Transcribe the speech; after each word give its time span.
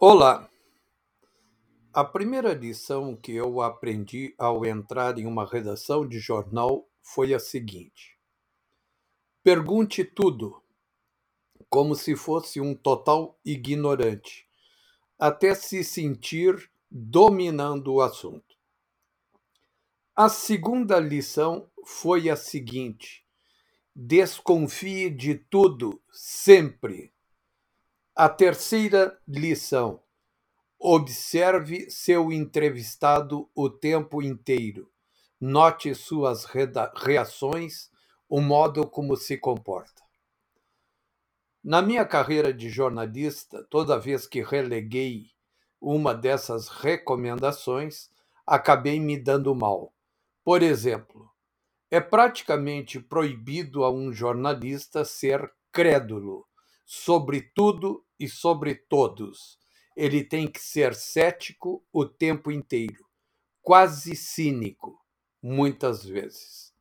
Olá! 0.00 0.48
A 1.92 2.04
primeira 2.04 2.54
lição 2.54 3.16
que 3.16 3.32
eu 3.32 3.60
aprendi 3.60 4.32
ao 4.38 4.64
entrar 4.64 5.18
em 5.18 5.26
uma 5.26 5.44
redação 5.44 6.06
de 6.06 6.20
jornal 6.20 6.88
foi 7.02 7.34
a 7.34 7.40
seguinte: 7.40 8.16
pergunte 9.42 10.04
tudo, 10.04 10.62
como 11.68 11.96
se 11.96 12.14
fosse 12.14 12.60
um 12.60 12.76
total 12.76 13.36
ignorante, 13.44 14.46
até 15.18 15.52
se 15.52 15.82
sentir 15.82 16.70
dominando 16.88 17.94
o 17.94 18.00
assunto. 18.00 18.56
A 20.14 20.28
segunda 20.28 21.00
lição 21.00 21.68
foi 21.84 22.30
a 22.30 22.36
seguinte: 22.36 23.26
desconfie 23.96 25.10
de 25.10 25.34
tudo, 25.34 26.00
sempre. 26.12 27.12
A 28.20 28.28
terceira 28.28 29.16
lição: 29.28 30.02
observe 30.76 31.88
seu 31.88 32.32
entrevistado 32.32 33.48
o 33.54 33.70
tempo 33.70 34.20
inteiro. 34.20 34.90
Note 35.40 35.94
suas 35.94 36.44
reações, 36.44 37.88
o 38.28 38.40
modo 38.40 38.84
como 38.88 39.16
se 39.16 39.38
comporta. 39.38 40.02
Na 41.62 41.80
minha 41.80 42.04
carreira 42.04 42.52
de 42.52 42.68
jornalista, 42.68 43.64
toda 43.70 44.00
vez 44.00 44.26
que 44.26 44.42
releguei 44.42 45.30
uma 45.80 46.12
dessas 46.12 46.66
recomendações, 46.66 48.10
acabei 48.44 48.98
me 48.98 49.16
dando 49.16 49.54
mal. 49.54 49.94
Por 50.42 50.60
exemplo, 50.64 51.30
é 51.88 52.00
praticamente 52.00 52.98
proibido 52.98 53.84
a 53.84 53.92
um 53.92 54.12
jornalista 54.12 55.04
ser 55.04 55.54
crédulo 55.70 56.44
sobre 56.84 57.42
tudo 57.54 58.04
e 58.18 58.28
sobre 58.28 58.74
todos. 58.74 59.58
Ele 59.96 60.22
tem 60.22 60.46
que 60.46 60.60
ser 60.60 60.94
cético 60.94 61.84
o 61.92 62.04
tempo 62.04 62.50
inteiro, 62.50 63.04
quase 63.62 64.14
cínico, 64.14 64.98
muitas 65.42 66.04
vezes. 66.04 66.72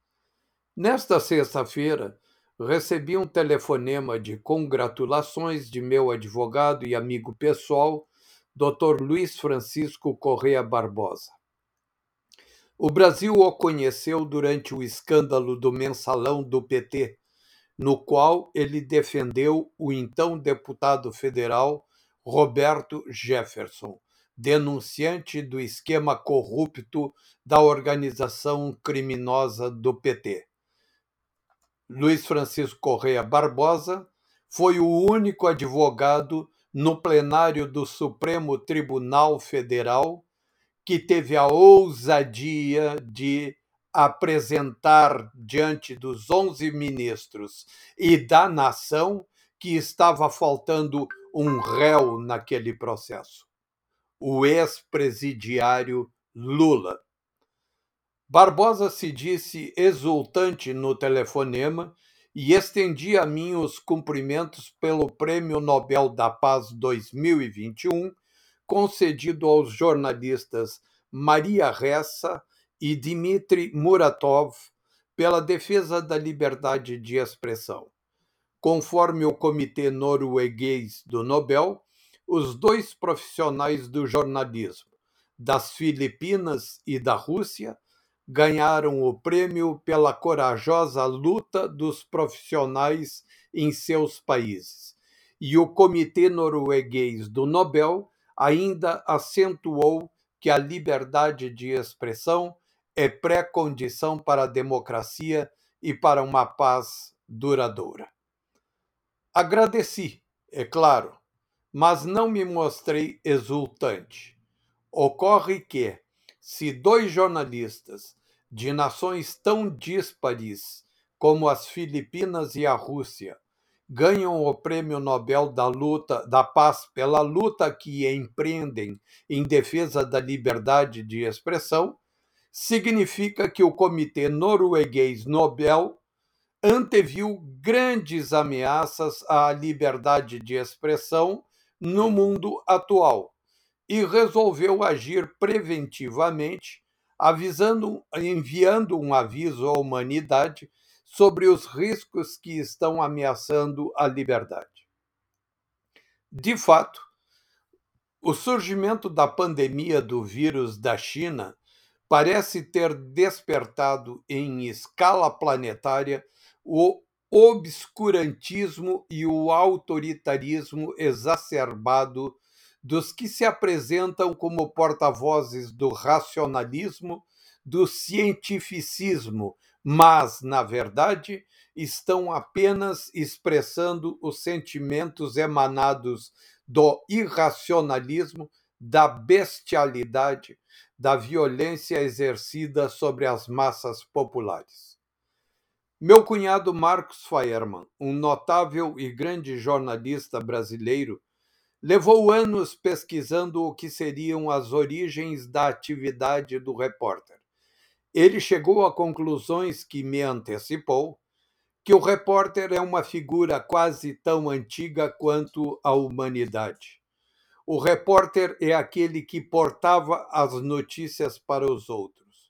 Nesta 0.76 1.20
sexta-feira, 1.20 2.20
recebi 2.60 3.18
um 3.18 3.28
telefonema 3.28 4.20
de 4.20 4.38
congratulações 4.38 5.70
de 5.70 5.82
meu 5.82 6.12
advogado 6.12 6.88
e 6.88 6.96
amigo 6.96 7.36
pessoal, 7.36 8.08
Dr. 8.56 9.02
Luiz 9.02 9.40
Francisco 9.40 10.16
Correa 10.16 10.64
Barbosa. 10.64 11.32
O 12.80 12.92
Brasil 12.92 13.34
o 13.34 13.52
conheceu 13.52 14.24
durante 14.24 14.76
o 14.76 14.84
escândalo 14.84 15.56
do 15.56 15.72
mensalão 15.72 16.44
do 16.44 16.62
PT, 16.62 17.18
no 17.78 17.98
qual 17.98 18.52
ele 18.56 18.82
defendeu 18.82 19.72
o 19.78 19.94
então 19.94 20.38
deputado 20.38 21.12
federal 21.12 21.86
Roberto 22.26 23.04
Jefferson, 23.10 24.00
denunciante 24.36 25.42
do 25.42 25.60
esquema 25.60 26.16
corrupto 26.16 27.14
da 27.46 27.62
organização 27.62 28.78
criminosa 28.84 29.70
do 29.70 29.94
PT. 29.94 30.48
Luiz 31.90 32.26
Francisco 32.26 32.80
Correia 32.82 33.24
Barbosa 33.24 34.08
foi 34.50 34.80
o 34.80 34.88
único 34.88 35.48
advogado 35.48 36.50
no 36.74 37.02
plenário 37.02 37.72
do 37.72 37.86
Supremo 37.86 38.58
Tribunal 38.58 39.40
Federal 39.40 40.26
que 40.88 40.98
teve 40.98 41.36
a 41.36 41.46
ousadia 41.46 42.96
de 43.04 43.57
apresentar 43.98 45.32
diante 45.34 45.96
dos 45.96 46.30
11 46.30 46.70
ministros 46.70 47.66
e 47.98 48.16
da 48.16 48.48
nação 48.48 49.26
que 49.60 49.76
estava 49.76 50.30
faltando 50.30 51.08
um 51.34 51.60
réu 51.60 52.20
naquele 52.20 52.76
processo, 52.76 53.48
o 54.20 54.46
ex-presidiário 54.46 56.12
Lula. 56.36 57.00
Barbosa 58.30 58.92
se 58.92 59.12
disse 59.12 59.74
exultante 59.76 60.76
no 60.76 60.94
telefonema 60.94 61.92
e 62.36 62.54
estendia 62.54 63.24
a 63.24 63.26
mim 63.26 63.56
os 63.56 63.80
cumprimentos 63.80 64.70
pelo 64.80 65.10
Prêmio 65.10 65.60
Nobel 65.60 66.10
da 66.10 66.30
Paz 66.30 66.72
2021, 66.72 68.14
concedido 68.68 69.48
aos 69.48 69.74
jornalistas 69.74 70.80
Maria 71.12 71.72
Ressa 71.72 72.44
e 72.80 72.96
Dmitry 72.96 73.72
Muratov 73.74 74.56
pela 75.16 75.42
defesa 75.42 76.02
da 76.02 76.18
liberdade 76.18 76.98
de 76.98 77.18
expressão. 77.18 77.88
Conforme 78.60 79.26
o 79.26 79.34
Comitê 79.34 79.90
Norueguês 79.90 81.04
do 81.06 81.24
Nobel, 81.24 81.84
os 82.28 82.56
dois 82.56 82.94
profissionais 82.94 83.88
do 83.88 84.06
jornalismo, 84.06 84.92
das 85.38 85.72
Filipinas 85.72 86.80
e 86.86 87.00
da 87.00 87.16
Rússia, 87.16 87.78
ganharam 88.28 89.02
o 89.02 89.14
prêmio 89.18 89.82
pela 89.86 90.14
corajosa 90.14 91.06
luta 91.06 91.68
dos 91.68 92.04
profissionais 92.04 93.24
em 93.54 93.72
seus 93.72 94.20
países. 94.20 94.96
E 95.40 95.58
o 95.58 95.68
Comitê 95.68 96.30
Norueguês 96.30 97.30
do 97.30 97.46
Nobel 97.46 98.12
ainda 98.36 99.04
acentuou 99.08 100.12
que 100.40 100.50
a 100.50 100.58
liberdade 100.58 101.50
de 101.50 101.70
expressão 101.70 102.56
é 102.98 103.08
pré-condição 103.08 104.18
para 104.18 104.44
a 104.44 104.48
democracia 104.48 105.48
e 105.80 105.94
para 105.94 106.24
uma 106.24 106.48
paz 106.48 107.14
duradoura. 107.30 108.10
Agradeci, 109.32 110.24
é 110.52 110.66
claro, 110.66 111.16
mas 111.72 112.04
não 112.04 112.28
me 112.28 112.44
mostrei 112.44 113.22
exultante. 113.24 114.36
Ocorre 114.92 115.60
que, 115.60 116.00
se 116.42 116.74
dois 116.74 117.12
jornalistas 117.12 118.18
de 118.52 118.74
nações 118.74 119.36
tão 119.36 119.70
díspares 119.70 120.84
como 121.20 121.48
as 121.48 121.68
Filipinas 121.68 122.56
e 122.56 122.66
a 122.66 122.74
Rússia 122.74 123.38
ganham 123.88 124.44
o 124.44 124.56
Prêmio 124.56 125.00
Nobel 125.00 125.52
da 125.52 125.68
Luta 125.68 126.28
da 126.28 126.44
Paz 126.44 126.88
pela 126.96 127.22
luta 127.22 127.72
que 127.72 128.08
empreendem 128.12 129.00
em 129.30 129.44
defesa 129.44 130.04
da 130.04 130.20
liberdade 130.20 131.04
de 131.04 131.24
expressão, 131.24 131.96
significa 132.52 133.50
que 133.50 133.64
o 133.64 133.72
Comitê 133.72 134.30
Norueguês 134.30 135.26
Nobel 135.26 135.98
anteviu 136.64 137.40
grandes 137.62 138.34
ameaças 138.34 139.24
à 139.30 139.52
liberdade 139.52 140.40
de 140.40 140.56
expressão 140.56 141.44
no 141.80 142.10
mundo 142.10 142.62
atual 142.68 143.34
e 143.88 144.04
resolveu 144.04 144.84
agir 144.84 145.34
preventivamente, 145.40 146.84
avisando, 147.18 148.04
enviando 148.16 149.00
um 149.00 149.14
aviso 149.14 149.68
à 149.68 149.74
humanidade 149.74 150.70
sobre 151.06 151.48
os 151.48 151.66
riscos 151.66 152.38
que 152.38 152.60
estão 152.60 153.02
ameaçando 153.02 153.92
a 153.96 154.08
liberdade. 154.08 154.88
De 156.32 156.58
fato, 156.58 157.02
o 158.22 158.34
surgimento 158.34 159.10
da 159.10 159.28
pandemia 159.28 160.02
do 160.02 160.24
vírus 160.24 160.78
da 160.78 160.98
China 160.98 161.56
parece 162.10 162.64
ter 162.64 162.94
despertado 162.94 164.24
em 164.30 164.68
escala 164.68 165.30
planetária 165.30 166.24
o 166.64 167.02
obscurantismo 167.30 169.06
e 169.10 169.26
o 169.26 169.52
autoritarismo 169.52 170.94
exacerbado 170.98 172.36
dos 172.82 173.12
que 173.12 173.28
se 173.28 173.44
apresentam 173.44 174.34
como 174.34 174.70
porta-vozes 174.70 175.72
do 175.72 175.90
racionalismo, 175.90 177.22
do 177.66 177.86
cientificismo, 177.86 179.58
mas, 179.84 180.42
na 180.42 180.64
verdade, 180.64 181.46
estão 181.76 182.32
apenas 182.32 183.12
expressando 183.14 184.18
os 184.22 184.42
sentimentos 184.42 185.36
emanados 185.36 186.32
do 186.66 187.04
irracionalismo, 187.10 188.50
da 188.80 189.08
bestialidade, 189.08 190.58
da 190.98 191.16
violência 191.16 192.02
exercida 192.02 192.90
sobre 192.90 193.26
as 193.26 193.48
massas 193.48 194.04
populares. 194.04 194.98
Meu 196.00 196.24
cunhado 196.24 196.74
Marcos 196.74 197.24
Faerman, 197.26 197.86
um 198.00 198.14
notável 198.14 199.00
e 199.00 199.12
grande 199.12 199.58
jornalista 199.58 200.40
brasileiro, 200.40 201.22
levou 201.82 202.32
anos 202.32 202.76
pesquisando 202.76 203.64
o 203.64 203.74
que 203.74 203.90
seriam 203.90 204.50
as 204.50 204.74
origens 204.74 205.48
da 205.48 205.68
atividade 205.68 206.60
do 206.60 206.76
repórter. 206.76 207.38
Ele 208.14 208.40
chegou 208.40 208.86
a 208.86 208.92
conclusões 208.92 209.84
que 209.84 210.04
me 210.04 210.22
antecipou 210.22 211.20
que 211.84 211.94
o 211.94 212.00
repórter 212.00 212.74
é 212.74 212.82
uma 212.82 213.02
figura 213.04 213.60
quase 213.60 214.14
tão 214.14 214.50
antiga 214.50 215.10
quanto 215.10 215.80
a 215.84 215.94
humanidade. 215.94 217.02
O 217.70 217.80
repórter 217.80 218.56
é 218.62 218.74
aquele 218.74 219.22
que 219.22 219.42
portava 219.42 220.26
as 220.32 220.54
notícias 220.54 221.38
para 221.38 221.70
os 221.70 221.90
outros. 221.90 222.50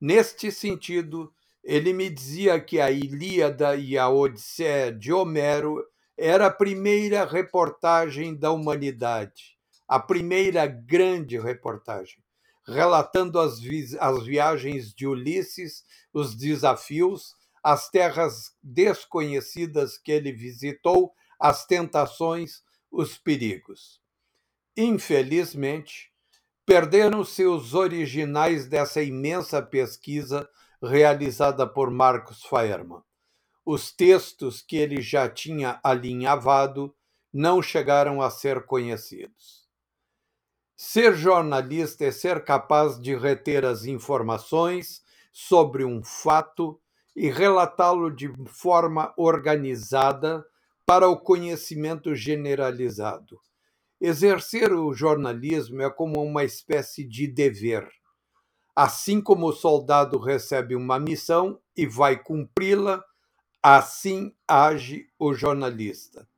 Neste 0.00 0.52
sentido, 0.52 1.34
ele 1.64 1.92
me 1.92 2.08
dizia 2.08 2.60
que 2.60 2.80
a 2.80 2.88
Ilíada 2.88 3.74
e 3.74 3.98
a 3.98 4.08
Odisseia 4.08 4.92
de 4.92 5.12
Homero 5.12 5.84
era 6.16 6.46
a 6.46 6.50
primeira 6.52 7.24
reportagem 7.24 8.36
da 8.36 8.52
humanidade, 8.52 9.58
a 9.88 9.98
primeira 9.98 10.64
grande 10.64 11.36
reportagem, 11.36 12.22
relatando 12.64 13.40
as, 13.40 13.58
vi 13.58 13.98
as 13.98 14.24
viagens 14.24 14.94
de 14.94 15.08
Ulisses, 15.08 15.82
os 16.12 16.36
desafios, 16.36 17.34
as 17.64 17.90
terras 17.90 18.52
desconhecidas 18.62 19.98
que 19.98 20.12
ele 20.12 20.30
visitou, 20.30 21.12
as 21.36 21.66
tentações, 21.66 22.62
os 22.92 23.18
perigos. 23.18 24.05
Infelizmente, 24.76 26.12
perderam-se 26.66 27.46
os 27.46 27.72
originais 27.72 28.66
dessa 28.66 29.02
imensa 29.02 29.62
pesquisa 29.62 30.48
realizada 30.82 31.66
por 31.66 31.90
Marcos 31.90 32.42
Faerman. 32.44 33.02
Os 33.64 33.90
textos 33.90 34.60
que 34.60 34.76
ele 34.76 35.00
já 35.00 35.28
tinha 35.28 35.80
alinhavado 35.82 36.94
não 37.32 37.62
chegaram 37.62 38.20
a 38.20 38.30
ser 38.30 38.66
conhecidos. 38.66 39.66
Ser 40.76 41.14
jornalista 41.14 42.04
é 42.04 42.10
ser 42.10 42.44
capaz 42.44 43.00
de 43.00 43.16
reter 43.16 43.64
as 43.64 43.86
informações 43.86 45.02
sobre 45.32 45.84
um 45.84 46.04
fato 46.04 46.78
e 47.14 47.30
relatá-lo 47.30 48.10
de 48.10 48.30
forma 48.46 49.14
organizada 49.16 50.44
para 50.84 51.08
o 51.08 51.18
conhecimento 51.18 52.14
generalizado. 52.14 53.40
Exercer 54.00 54.72
o 54.72 54.92
jornalismo 54.92 55.80
é 55.80 55.88
como 55.88 56.22
uma 56.22 56.44
espécie 56.44 57.02
de 57.02 57.26
dever. 57.26 57.88
Assim 58.74 59.22
como 59.22 59.46
o 59.46 59.52
soldado 59.52 60.18
recebe 60.18 60.76
uma 60.76 60.98
missão 60.98 61.58
e 61.74 61.86
vai 61.86 62.22
cumpri-la, 62.22 63.02
assim 63.62 64.34
age 64.46 65.08
o 65.18 65.32
jornalista. 65.32 66.28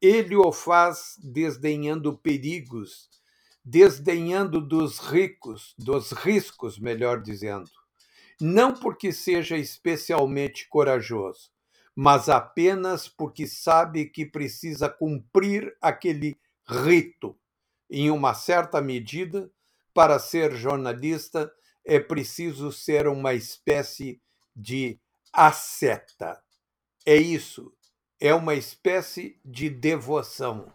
Ele 0.00 0.36
o 0.36 0.52
faz 0.52 1.18
desdenhando 1.20 2.16
perigos, 2.16 3.10
desdenhando 3.64 4.60
dos 4.60 4.98
ricos, 4.98 5.74
dos 5.76 6.12
riscos, 6.12 6.78
melhor 6.78 7.20
dizendo. 7.20 7.70
Não 8.40 8.72
porque 8.72 9.12
seja 9.12 9.56
especialmente 9.58 10.68
corajoso, 10.68 11.50
mas 11.94 12.28
apenas 12.28 13.08
porque 13.08 13.46
sabe 13.48 14.06
que 14.06 14.24
precisa 14.24 14.88
cumprir 14.88 15.76
aquele 15.82 16.38
rito. 16.70 17.36
Em 17.90 18.10
uma 18.10 18.34
certa 18.34 18.80
medida, 18.80 19.50
para 19.92 20.18
ser 20.18 20.54
jornalista, 20.54 21.52
é 21.84 21.98
preciso 21.98 22.70
ser 22.70 23.08
uma 23.08 23.34
espécie 23.34 24.22
de 24.54 25.00
asceta. 25.32 26.40
É 27.04 27.16
isso, 27.16 27.72
é 28.20 28.34
uma 28.34 28.54
espécie 28.54 29.40
de 29.44 29.68
devoção. 29.68 30.72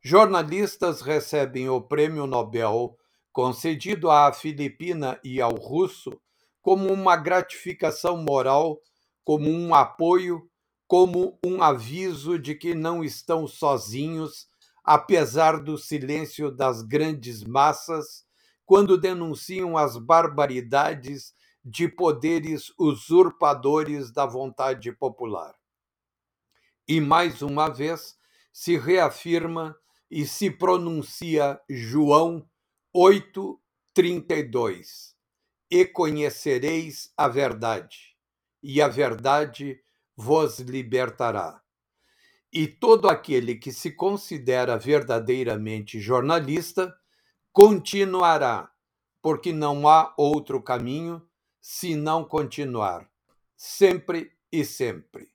Jornalistas 0.00 1.00
recebem 1.00 1.68
o 1.68 1.80
prêmio 1.80 2.26
Nobel 2.26 2.96
concedido 3.32 4.10
à 4.10 4.32
Filipina 4.32 5.20
e 5.22 5.40
ao 5.40 5.54
russo 5.54 6.18
como 6.62 6.92
uma 6.92 7.16
gratificação 7.16 8.16
moral, 8.16 8.80
como 9.24 9.50
um 9.50 9.74
apoio, 9.74 10.48
como 10.86 11.38
um 11.44 11.62
aviso 11.62 12.38
de 12.38 12.54
que 12.54 12.74
não 12.74 13.04
estão 13.04 13.46
sozinhos, 13.46 14.48
apesar 14.86 15.60
do 15.60 15.76
silêncio 15.76 16.50
das 16.50 16.80
grandes 16.82 17.42
massas 17.42 18.24
quando 18.64 18.96
denunciam 18.96 19.76
as 19.76 19.98
barbaridades 19.98 21.34
de 21.64 21.88
poderes 21.88 22.72
usurpadores 22.78 24.12
da 24.12 24.24
vontade 24.24 24.92
popular. 24.92 25.52
E 26.86 27.00
mais 27.00 27.42
uma 27.42 27.68
vez 27.68 28.16
se 28.52 28.78
reafirma 28.78 29.76
e 30.08 30.24
se 30.24 30.52
pronuncia 30.52 31.60
João 31.68 32.48
8:32. 32.94 35.16
E 35.68 35.84
conhecereis 35.84 37.12
a 37.16 37.26
verdade, 37.26 38.16
e 38.62 38.80
a 38.80 38.86
verdade 38.86 39.82
vos 40.16 40.60
libertará. 40.60 41.60
E 42.58 42.66
todo 42.66 43.10
aquele 43.10 43.56
que 43.56 43.70
se 43.70 43.90
considera 43.90 44.78
verdadeiramente 44.78 46.00
jornalista 46.00 46.98
continuará, 47.52 48.72
porque 49.20 49.52
não 49.52 49.86
há 49.86 50.14
outro 50.16 50.62
caminho 50.62 51.20
se 51.60 51.94
não 51.94 52.24
continuar, 52.24 53.10
sempre 53.54 54.32
e 54.50 54.64
sempre. 54.64 55.28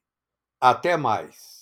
Até 0.60 0.96
mais. 0.96 1.61